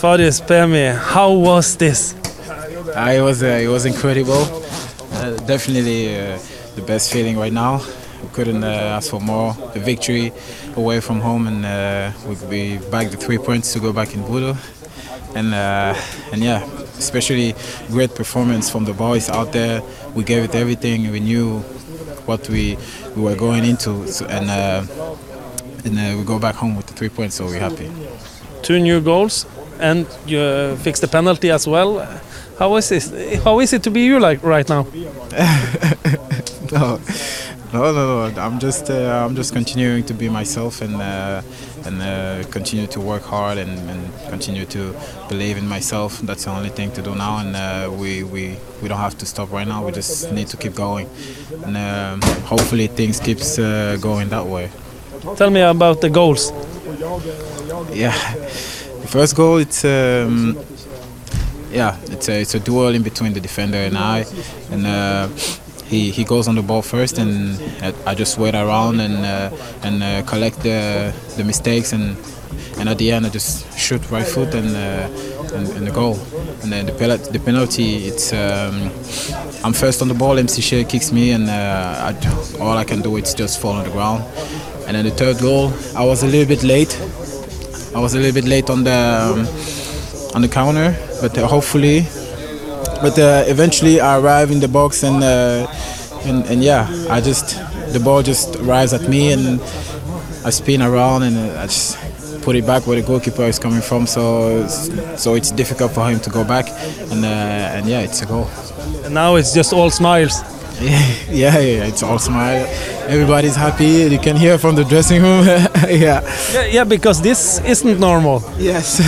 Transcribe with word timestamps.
Faris 0.00 0.40
Pemi, 0.40 0.96
how 0.96 1.30
was 1.30 1.76
this? 1.76 2.14
Uh, 2.96 3.12
it 3.14 3.20
was 3.20 3.42
uh, 3.42 3.46
it 3.46 3.68
was 3.68 3.84
incredible. 3.84 4.44
Uh, 5.12 5.36
definitely 5.46 6.16
uh, 6.16 6.38
the 6.74 6.80
best 6.80 7.12
feeling 7.12 7.36
right 7.36 7.52
now. 7.52 7.82
We 8.22 8.28
couldn't 8.32 8.64
uh, 8.64 8.96
ask 8.96 9.10
for 9.10 9.20
more. 9.20 9.52
The 9.74 9.80
victory 9.80 10.32
away 10.74 11.00
from 11.00 11.20
home, 11.20 11.46
and 11.46 11.66
uh, 11.66 12.12
we 12.26 12.34
could 12.34 12.48
be 12.48 12.78
back 12.90 13.10
the 13.10 13.18
three 13.18 13.36
points 13.36 13.74
to 13.74 13.78
go 13.78 13.92
back 13.92 14.14
in 14.14 14.22
Budo. 14.22 14.56
And 15.36 15.52
uh, 15.52 15.94
and 16.32 16.42
yeah, 16.42 16.64
especially 16.96 17.54
great 17.88 18.14
performance 18.14 18.70
from 18.70 18.86
the 18.86 18.94
boys 18.94 19.28
out 19.28 19.52
there. 19.52 19.82
We 20.14 20.24
gave 20.24 20.44
it 20.44 20.54
everything. 20.54 21.10
We 21.10 21.20
knew 21.20 21.58
what 22.24 22.48
we 22.48 22.78
we 23.14 23.20
were 23.20 23.36
going 23.36 23.66
into, 23.66 24.06
so, 24.08 24.24
and 24.28 24.48
uh, 24.48 24.82
and 25.84 25.98
uh, 25.98 26.16
we 26.18 26.24
go 26.24 26.38
back 26.38 26.54
home 26.54 26.74
with 26.74 26.86
the 26.86 26.94
three 26.94 27.10
points. 27.10 27.34
So 27.36 27.44
we're 27.44 27.60
happy. 27.60 27.90
Two 28.62 28.78
new 28.78 29.00
goals, 29.02 29.46
and 29.80 30.06
you 30.26 30.38
uh, 30.38 30.76
fixed 30.76 31.00
the 31.02 31.08
penalty 31.08 31.50
as 31.50 31.66
well. 31.66 32.06
How 32.58 32.76
is 32.76 32.88
this? 32.88 33.10
How 33.44 33.60
is 33.60 33.72
it 33.72 33.82
to 33.84 33.90
be 33.90 34.00
you 34.00 34.20
like 34.20 34.42
right 34.42 34.68
now? 34.68 34.82
no, 36.72 37.00
no, 37.72 37.92
no, 37.92 38.28
no. 38.28 38.40
I'm 38.40 38.58
just, 38.58 38.90
uh, 38.90 39.24
I'm 39.26 39.34
just 39.34 39.52
continuing 39.52 40.04
to 40.04 40.14
be 40.14 40.28
myself 40.28 40.82
and 40.82 40.96
uh, 40.96 41.42
and 41.86 42.02
uh, 42.02 42.48
continue 42.50 42.86
to 42.88 43.00
work 43.00 43.22
hard 43.22 43.58
and, 43.58 43.90
and 43.90 44.12
continue 44.28 44.64
to 44.66 44.94
believe 45.28 45.56
in 45.56 45.66
myself. 45.66 46.20
That's 46.20 46.44
the 46.44 46.50
only 46.50 46.68
thing 46.68 46.92
to 46.92 47.02
do 47.02 47.14
now, 47.14 47.38
and 47.38 47.56
uh, 47.56 47.90
we, 47.90 48.22
we 48.22 48.56
we 48.82 48.88
don't 48.88 48.98
have 48.98 49.16
to 49.18 49.26
stop 49.26 49.50
right 49.52 49.66
now. 49.66 49.84
We 49.86 49.92
just 49.92 50.32
need 50.32 50.48
to 50.48 50.56
keep 50.56 50.74
going, 50.74 51.08
and 51.64 51.76
um, 51.76 52.20
hopefully 52.44 52.86
things 52.88 53.20
keeps 53.20 53.58
uh, 53.58 53.96
going 54.00 54.28
that 54.30 54.46
way. 54.46 54.70
Tell 55.36 55.50
me 55.50 55.60
about 55.60 56.00
the 56.00 56.10
goals. 56.10 56.52
Yeah, 57.92 58.14
the 59.00 59.08
first 59.08 59.36
goal, 59.36 59.58
it's. 59.58 59.84
Um, 59.84 60.56
yeah, 61.72 61.96
it's 62.06 62.28
a 62.28 62.40
it's 62.40 62.54
a 62.54 62.60
duel 62.60 62.94
in 62.94 63.02
between 63.02 63.32
the 63.32 63.40
defender 63.40 63.78
and 63.78 63.96
I, 63.96 64.24
and 64.70 64.86
uh, 64.86 65.28
he 65.86 66.10
he 66.10 66.24
goes 66.24 66.48
on 66.48 66.56
the 66.56 66.62
ball 66.62 66.82
first, 66.82 67.18
and 67.18 67.60
I 68.06 68.14
just 68.14 68.38
wait 68.38 68.54
around 68.54 69.00
and 69.00 69.24
uh, 69.24 69.50
and 69.82 70.02
uh, 70.02 70.22
collect 70.22 70.60
the 70.62 71.14
the 71.36 71.44
mistakes, 71.44 71.92
and 71.92 72.16
and 72.78 72.88
at 72.88 72.98
the 72.98 73.12
end 73.12 73.26
I 73.26 73.28
just 73.28 73.78
shoot 73.78 74.02
right 74.10 74.26
foot 74.26 74.54
and 74.54 74.74
uh, 74.74 75.54
and, 75.54 75.68
and 75.76 75.86
the 75.86 75.92
goal, 75.92 76.18
and 76.62 76.72
then 76.72 76.86
the 76.86 76.92
penalty, 76.92 77.30
the 77.30 77.38
penalty 77.38 78.06
it's 78.06 78.32
um, 78.32 78.90
I'm 79.64 79.72
first 79.72 80.02
on 80.02 80.08
the 80.08 80.14
ball, 80.14 80.38
MC 80.38 80.62
Shea 80.62 80.84
kicks 80.84 81.12
me, 81.12 81.32
and 81.32 81.48
uh, 81.48 82.12
I, 82.12 82.58
all 82.60 82.76
I 82.76 82.84
can 82.84 83.00
do 83.00 83.16
is 83.16 83.34
just 83.34 83.60
fall 83.60 83.74
on 83.74 83.84
the 83.84 83.90
ground, 83.90 84.24
and 84.86 84.96
then 84.96 85.04
the 85.04 85.12
third 85.12 85.38
goal 85.38 85.72
I 85.96 86.04
was 86.04 86.22
a 86.22 86.26
little 86.26 86.48
bit 86.48 86.62
late, 86.64 86.92
I 87.94 88.00
was 88.00 88.14
a 88.14 88.18
little 88.18 88.34
bit 88.34 88.48
late 88.48 88.70
on 88.70 88.84
the. 88.84 88.92
Um, 88.92 89.80
on 90.34 90.42
the 90.42 90.48
counter, 90.48 90.96
but 91.20 91.36
uh, 91.36 91.46
hopefully, 91.46 92.06
but 93.02 93.18
uh, 93.18 93.44
eventually 93.46 94.00
I 94.00 94.18
arrive 94.18 94.50
in 94.50 94.60
the 94.60 94.68
box 94.68 95.02
and, 95.02 95.22
uh, 95.22 95.66
and 96.24 96.44
and 96.46 96.62
yeah, 96.62 96.88
I 97.08 97.20
just 97.20 97.58
the 97.92 98.00
ball 98.00 98.22
just 98.22 98.56
arrives 98.56 98.92
at 98.92 99.08
me 99.08 99.32
and 99.32 99.60
I 100.44 100.50
spin 100.50 100.82
around 100.82 101.24
and 101.24 101.36
I 101.58 101.66
just 101.66 101.98
put 102.42 102.56
it 102.56 102.66
back 102.66 102.86
where 102.86 103.00
the 103.00 103.06
goalkeeper 103.06 103.42
is 103.42 103.58
coming 103.58 103.80
from. 103.80 104.06
So 104.06 104.66
so 105.16 105.34
it's 105.34 105.50
difficult 105.50 105.92
for 105.92 106.08
him 106.08 106.20
to 106.20 106.30
go 106.30 106.44
back, 106.44 106.68
and 107.10 107.24
uh, 107.24 107.76
and 107.76 107.86
yeah, 107.86 108.00
it's 108.00 108.22
a 108.22 108.26
goal. 108.26 108.48
And 109.04 109.14
now 109.14 109.36
it's 109.36 109.52
just 109.52 109.72
all 109.72 109.90
smiles. 109.90 110.42
yeah, 111.30 111.58
yeah, 111.58 111.84
it's 111.84 112.02
all 112.02 112.18
smile. 112.18 112.66
Everybody's 113.06 113.56
happy. 113.56 114.08
You 114.10 114.18
can 114.18 114.36
hear 114.36 114.56
from 114.56 114.76
the 114.76 114.84
dressing 114.84 115.22
room. 115.22 115.44
yeah. 115.46 116.22
yeah. 116.54 116.64
Yeah, 116.66 116.84
because 116.84 117.20
this 117.20 117.60
isn't 117.64 118.00
normal. 118.00 118.42
Yes, 118.58 118.98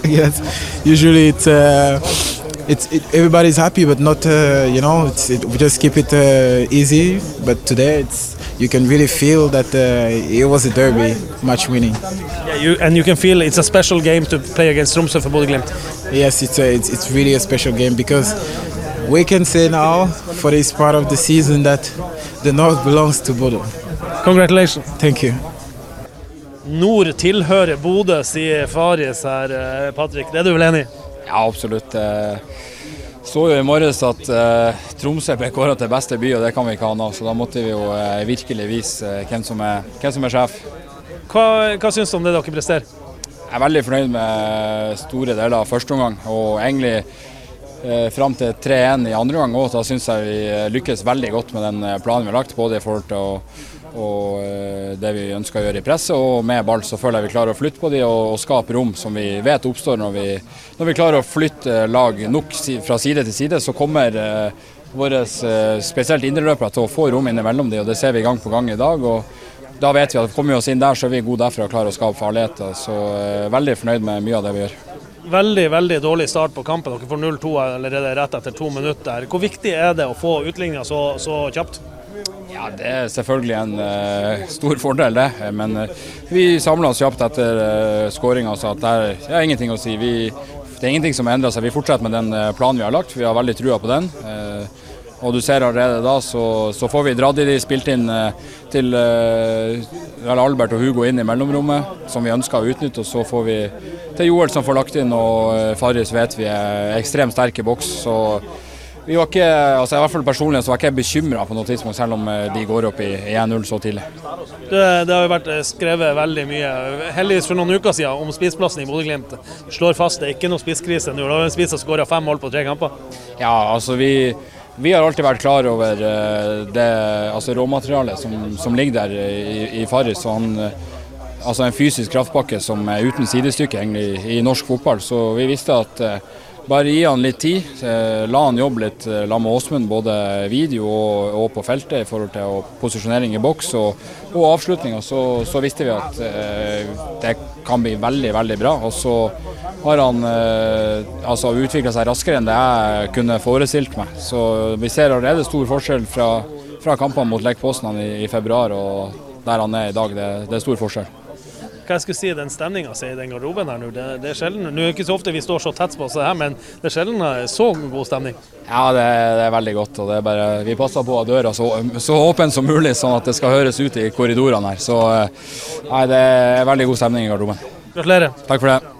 yes. 0.04 0.40
Usually 0.84 1.28
it's 1.28 1.46
uh, 1.46 2.00
it's 2.68 2.90
it, 2.90 3.02
everybody's 3.14 3.56
happy, 3.56 3.84
but 3.84 4.00
not 4.00 4.26
uh, 4.26 4.66
you 4.68 4.80
know. 4.80 5.06
It's, 5.06 5.30
it, 5.30 5.44
we 5.44 5.56
just 5.58 5.80
keep 5.80 5.96
it 5.96 6.12
uh, 6.12 6.66
easy. 6.74 7.20
But 7.44 7.64
today 7.66 8.00
it's 8.00 8.36
you 8.58 8.68
can 8.68 8.88
really 8.88 9.06
feel 9.06 9.48
that 9.48 9.72
uh, 9.74 10.10
it 10.10 10.44
was 10.46 10.66
a 10.66 10.70
derby, 10.70 11.14
match 11.42 11.68
winning. 11.68 11.94
Yeah, 11.94 12.56
you 12.56 12.76
and 12.80 12.96
you 12.96 13.04
can 13.04 13.16
feel 13.16 13.42
it's 13.42 13.58
a 13.58 13.62
special 13.62 14.00
game 14.00 14.24
to 14.26 14.38
play 14.38 14.70
against 14.70 14.96
Tromsø 14.96 15.22
for 15.22 15.30
Bodø/Glimt. 15.30 15.70
Yes, 16.12 16.42
it's 16.42 16.58
a, 16.58 16.74
it's 16.74 16.88
it's 16.88 17.12
really 17.12 17.34
a 17.34 17.40
special 17.40 17.72
game 17.72 17.94
because 17.94 18.34
we 19.08 19.24
can 19.24 19.44
say 19.44 19.68
now 19.68 20.06
for 20.06 20.50
this 20.50 20.72
part 20.72 20.94
of 20.94 21.08
the 21.08 21.16
season 21.16 21.62
that 21.62 21.82
the 22.42 22.52
north 22.52 22.84
belongs 22.84 23.20
to 23.20 23.32
Bodø. 23.32 23.60
Congratulations. 24.24 24.86
Thank 24.98 25.22
you. 25.22 25.34
Nord 26.66 27.12
tilhører 27.16 27.76
Bodø, 27.76 28.22
sier 28.24 28.66
Faris 28.66 29.22
her, 29.22 29.52
eh, 29.54 29.92
Patrick. 29.94 30.32
Det 30.32 30.40
er 30.40 30.44
du 30.44 30.52
vel 30.52 30.66
enig 30.66 30.82
i? 30.82 30.86
Ja, 31.26 31.46
absolutt. 31.46 31.94
Jeg 31.94 32.40
så 33.26 33.48
jo 33.50 33.58
i 33.58 33.62
morges 33.66 34.02
at 34.06 34.28
uh, 34.30 34.84
Tromsø 35.00 35.34
ble 35.38 35.50
kåret 35.54 35.78
til 35.78 35.90
beste 35.90 36.18
by, 36.18 36.34
og 36.36 36.44
det 36.46 36.52
kan 36.54 36.66
vi 36.66 36.76
ikke 36.76 36.86
ha 36.86 36.98
nå. 36.98 37.10
Så 37.14 37.26
da 37.26 37.34
måtte 37.34 37.62
vi 37.62 37.72
jo 37.72 37.90
virkelig 38.26 38.68
vise 38.70 39.16
hvem, 39.30 39.42
som 39.46 39.62
er, 39.66 39.82
hvem, 40.00 40.14
som 40.14 40.26
er, 40.26 40.34
sjef. 40.34 40.60
Hva, 41.32 41.46
hva 41.74 41.90
syns 41.94 42.14
du 42.14 42.18
om 42.20 42.26
det 42.26 42.34
dere 42.36 42.54
presterer? 42.54 42.86
Jeg 43.46 43.54
er 43.54 43.62
veldig 43.62 43.82
fornøyd 43.86 44.10
med 44.10 44.98
store 44.98 45.34
deler 45.38 45.60
av 45.60 45.68
første 45.70 45.94
omgang. 45.94 46.16
Og 46.30 46.58
egentlig 46.58 46.96
eh, 46.98 47.26
fram 48.14 48.34
til 48.34 48.52
3-1 48.62 49.08
i 49.10 49.14
andre 49.14 49.38
omgang 49.38 49.56
òg, 49.60 49.70
da 49.74 49.82
syns 49.86 50.08
jeg 50.10 50.26
vi 50.26 50.38
lykkes 50.74 51.04
veldig 51.06 51.32
godt 51.34 51.52
med 51.54 51.66
den 51.66 52.02
planen 52.02 52.26
vi 52.26 52.32
har 52.32 52.38
lagt. 52.40 52.56
Både 52.58 52.78
i 52.78 52.82
forhold 52.84 53.08
til 53.10 53.18
å 53.20 53.74
og 53.96 54.96
det 55.00 55.12
vi 55.16 55.24
ønsker 55.32 55.60
å 55.60 55.64
gjøre 55.66 55.80
i 55.80 55.84
presset. 55.84 56.16
Og 56.16 56.44
med 56.46 56.64
ball 56.68 56.84
så 56.84 56.98
føler 57.00 57.22
jeg 57.22 57.30
vi 57.30 57.34
klarer 57.34 57.54
å 57.54 57.58
flytte 57.58 57.80
på 57.80 57.90
de 57.92 58.02
og, 58.04 58.34
og 58.34 58.40
skape 58.40 58.76
rom 58.76 58.92
som 58.98 59.16
vi 59.16 59.40
vet 59.44 59.68
oppstår 59.68 60.00
når 60.00 60.16
vi, 60.16 60.26
når 60.78 60.90
vi 60.90 60.96
klarer 60.98 61.20
å 61.20 61.26
flytte 61.26 61.86
lag 61.88 62.20
nok 62.30 62.52
fra 62.84 62.98
side 63.00 63.24
til 63.26 63.36
side. 63.36 63.60
Så 63.62 63.76
kommer 63.76 64.16
eh, 64.20 64.66
våre 64.96 65.22
eh, 65.24 65.80
spesielt 65.84 66.26
indreløpere 66.28 66.72
til 66.74 66.84
å 66.84 66.92
få 66.92 67.10
rom 67.12 67.28
innimellom 67.30 67.72
de, 67.72 67.82
og 67.82 67.88
det 67.88 67.98
ser 67.98 68.16
vi 68.16 68.24
gang 68.26 68.40
på 68.42 68.52
gang 68.52 68.70
i 68.72 68.80
dag. 68.80 69.04
og 69.04 69.80
Da 69.80 69.92
vet 69.96 70.14
vi 70.14 70.22
at 70.22 70.36
kommer 70.36 70.54
vi 70.54 70.60
oss 70.60 70.70
inn 70.72 70.82
der, 70.82 70.98
så 70.98 71.08
er 71.08 71.16
vi 71.16 71.24
gode 71.24 71.46
derfra 71.46 71.66
og 71.66 71.72
klarer 71.72 71.92
å 71.92 71.96
skape 71.96 72.20
farligheter. 72.20 72.76
Så 72.76 73.00
eh, 73.16 73.48
veldig 73.52 73.80
fornøyd 73.80 74.06
med 74.10 74.28
mye 74.28 74.38
av 74.40 74.48
det 74.48 74.56
vi 74.56 74.64
gjør. 74.66 74.95
Veldig 75.26 75.70
veldig 75.70 76.02
dårlig 76.02 76.28
start 76.30 76.54
på 76.54 76.62
kampen. 76.62 76.94
Dere 76.94 77.08
får 77.10 77.18
0-2 77.18 77.52
allerede 77.58 78.14
rett 78.14 78.34
etter 78.38 78.54
to 78.54 78.70
minutter. 78.70 79.26
Hvor 79.30 79.42
viktig 79.42 79.72
er 79.74 79.94
det 79.98 80.06
å 80.06 80.14
få 80.14 80.38
utligninga 80.46 80.84
så, 80.86 81.00
så 81.18 81.46
kjapt? 81.54 81.80
Ja, 82.52 82.68
Det 82.70 82.86
er 82.86 83.08
selvfølgelig 83.10 83.56
en 83.58 83.74
uh, 83.80 84.44
stor 84.48 84.78
fordel, 84.80 85.18
det. 85.18 85.50
Men 85.52 85.76
uh, 85.82 86.04
vi 86.30 86.60
samla 86.62 86.92
oss 86.92 87.02
kjapt 87.02 87.24
etter 87.26 87.58
uh, 87.58 88.06
skåringa, 88.14 88.54
så 88.56 88.70
at 88.76 88.84
det 88.84 88.94
er 89.26 89.48
ingenting 89.48 89.74
å 89.74 89.80
si. 89.80 89.96
Vi, 89.98 90.12
det 90.30 90.84
er 90.84 90.94
ingenting 90.94 91.16
som 91.18 91.26
har 91.26 91.40
endra 91.40 91.50
seg. 91.50 91.66
Vi 91.66 91.74
fortsetter 91.74 92.06
med 92.06 92.14
den 92.14 92.30
planen 92.56 92.78
vi 92.78 92.86
har 92.86 92.94
lagt. 92.94 93.16
Vi 93.18 93.26
har 93.26 93.34
veldig 93.36 93.58
trua 93.58 93.80
på 93.82 93.90
den. 93.90 94.08
Og 95.20 95.32
du 95.32 95.40
ser 95.40 95.64
allerede 95.64 96.02
da, 96.04 96.18
så, 96.20 96.72
så 96.76 96.88
får 96.92 97.08
vi 97.08 97.16
dratt 97.18 97.40
i 97.40 97.46
de 97.48 97.56
spilt 97.62 97.88
inn 97.88 98.04
til 98.72 98.92
Albert 98.96 100.74
og 100.76 100.82
Hugo 100.82 101.06
inn 101.08 101.22
i 101.22 101.26
mellomrommet, 101.26 102.08
som 102.12 102.26
vi 102.26 102.34
ønsker 102.34 102.60
å 102.60 102.74
utnytte. 102.74 103.00
Og 103.00 103.08
så 103.08 103.24
får 103.24 103.46
vi 103.46 103.56
til 104.18 104.28
Joel 104.28 104.52
som 104.52 104.66
får 104.66 104.76
lagt 104.76 105.00
inn, 105.00 105.14
og 105.16 105.76
Farris 105.80 106.12
vet 106.12 106.36
vi 106.36 106.48
er 106.50 106.96
ekstremt 106.98 107.36
sterk 107.36 107.62
i 107.62 107.66
boks. 107.66 107.92
så 108.04 108.16
vi 109.06 109.14
var 109.14 109.28
ikke, 109.28 109.46
altså 109.78 109.94
i 109.94 110.00
hvert 110.02 110.10
fall 110.10 110.24
Personlig 110.26 110.60
så 110.66 110.72
var 110.72 110.80
jeg 110.80 110.90
ikke 110.90 110.98
bekymra 110.98 111.44
på 111.46 111.54
noe 111.54 111.66
tidspunkt, 111.68 111.94
selv 111.94 112.16
om 112.16 112.24
de 112.26 112.64
går 112.66 112.88
opp 112.88 112.98
i 113.04 113.12
1-0 113.38 113.66
så 113.68 113.78
tidlig. 113.78 114.02
Det, 114.66 114.80
det, 115.06 115.12
har 115.14 115.22
jo 115.22 115.30
vært 115.30 115.50
skrevet 115.68 116.16
veldig 116.18 116.44
mye, 116.50 116.70
heldigvis 117.14 117.46
for 117.46 117.58
noen 117.58 117.76
uker 117.78 117.94
siden, 117.94 118.18
om 118.18 118.34
spiseplassen 118.34 118.82
i 118.82 118.88
Bodø-Glimt. 118.88 119.36
Slår 119.70 119.94
fast 119.98 120.18
det 120.18 120.32
er 120.32 120.34
ikke 120.34 120.50
noe 120.50 120.62
spisskrise 120.62 121.14
nå. 121.14 121.22
Da 121.22 121.38
har 121.38 121.46
en 121.46 121.54
spiser 121.54 121.78
som 121.78 121.84
skåra 121.84 122.08
fem 122.08 122.26
mål 122.26 122.42
på 122.42 122.50
tre 122.50 122.64
kamper. 122.66 122.98
Ja, 123.38 123.54
altså 123.76 123.94
vi, 124.00 124.10
vi 124.82 124.92
har 124.92 125.02
alltid 125.02 125.24
vært 125.24 125.40
klar 125.40 125.66
over 125.70 126.00
det 126.72 126.88
altså 127.32 127.54
råmaterialet 127.56 128.20
som, 128.20 128.34
som 128.60 128.76
ligger 128.76 128.98
der 129.00 129.14
i, 129.16 129.82
i 129.82 129.86
Farris. 129.88 130.26
altså 130.26 131.64
en 131.64 131.72
fysisk 131.72 132.12
kraftpakke 132.12 132.60
som 132.60 132.88
er 132.88 133.06
uten 133.08 133.26
sidestykke 133.26 133.78
egentlig 133.80 134.36
i 134.36 134.42
norsk 134.42 134.66
fotball. 134.66 135.00
Så 135.00 135.32
vi 135.38 135.48
visste 135.48 135.80
at 135.80 136.02
bare 136.66 136.90
gi 136.90 137.04
han 137.04 137.22
litt 137.22 137.38
tid. 137.38 137.62
Eh, 137.82 138.26
la 138.26 138.40
han 138.48 138.58
jobbe 138.58 138.82
litt 138.82 139.06
eh, 139.06 139.22
la 139.30 139.38
med 139.38 139.52
Åsmund, 139.54 139.86
både 139.86 140.14
video 140.50 140.88
og, 140.90 141.36
og, 141.38 141.46
på 141.54 141.62
feltet 141.66 142.02
i 142.02 142.08
forhold 142.08 142.32
til 142.34 142.64
posisjonering 142.80 143.36
i 143.36 143.42
boks 143.42 143.70
og, 143.78 144.00
og 144.32 144.48
avslutninga, 144.48 144.98
Så, 145.02 145.20
så, 145.46 145.62
visste 145.62 145.86
vi 145.86 145.94
at 145.94 146.18
eh, 146.26 146.90
det 147.22 147.36
kan 147.66 147.82
bli 147.82 147.94
veldig, 148.02 148.32
veldig 148.34 148.58
bra. 148.58 148.74
Og 148.82 148.94
så 148.94 149.14
har 149.86 150.02
han 150.02 150.24
eh, 150.26 151.12
altså 151.26 151.54
utvikla 151.56 151.92
seg 151.94 152.08
raskere 152.08 152.40
enn 152.40 152.48
det 152.48 152.56
jeg 152.56 153.12
kunne 153.16 153.38
forestilt 153.42 153.96
meg. 153.98 154.16
Så 154.20 154.40
vi 154.80 154.90
ser 154.92 155.14
allerede 155.14 155.46
stor 155.46 155.68
forskjell 155.70 156.08
fra, 156.10 156.30
fra 156.82 156.98
kampene 157.00 157.30
mot 157.30 157.44
Lech 157.44 157.60
Poznan 157.62 158.00
i, 158.02 158.10
i, 158.24 158.30
februar 158.30 158.74
og 158.74 159.22
der 159.46 159.62
han 159.62 159.78
er 159.78 159.92
i 159.92 159.96
dag. 159.96 160.16
Det, 160.16 160.32
det 160.50 160.58
er 160.58 160.66
stor 160.66 160.82
forskjell 160.82 161.14
hva 161.86 161.96
jeg 161.96 162.02
skulle 162.02 162.18
si, 162.18 162.30
den 162.34 162.48
stemninga 162.50 162.94
i 163.06 163.12
den 163.14 163.30
garderoben 163.30 163.68
her 163.70 163.78
nå, 163.78 163.92
det, 163.94 164.06
det, 164.22 164.32
er 164.32 164.38
sjelden. 164.38 164.64
Nå 164.74 164.82
er 164.82 164.88
det 164.88 164.94
ikke 164.96 165.06
så 165.06 165.14
ofte 165.14 165.34
vi 165.34 165.42
står 165.44 165.62
så 165.62 165.72
tett 165.76 165.94
på 165.98 166.06
oss 166.08 166.16
her, 166.18 166.32
men 166.38 166.56
det 166.56 166.90
er 166.90 166.94
sjelden 166.96 167.22
så 167.50 167.68
god 167.76 168.08
stemning. 168.08 168.34
Ja, 168.66 168.88
det, 168.96 169.04
det, 169.38 169.44
er 169.44 169.54
veldig 169.54 169.76
godt. 169.76 170.00
og 170.02 170.10
det 170.10 170.18
er 170.18 170.26
bare, 170.26 170.48
Vi 170.66 170.76
passer 170.78 171.06
på 171.06 171.20
ha 171.20 171.22
døra 171.28 171.54
så, 171.54 171.70
så, 172.02 172.18
åpen 172.26 172.50
som 172.50 172.66
mulig, 172.66 172.96
sånn 172.98 173.14
at 173.20 173.30
det 173.30 173.36
skal 173.38 173.54
høres 173.54 173.78
ut 173.78 174.02
i 174.02 174.10
korridorene 174.16 174.74
her. 174.74 174.82
Så 174.82 174.98
nei, 175.86 176.04
det 176.10 176.20
er 176.58 176.68
veldig 176.74 176.90
god 176.90 177.02
stemning 177.04 177.28
i 177.28 177.32
garderoben. 177.32 177.64
Gratulerer. 177.94 178.34
Takk 178.50 178.58
for 178.58 178.74
det. 178.74 178.95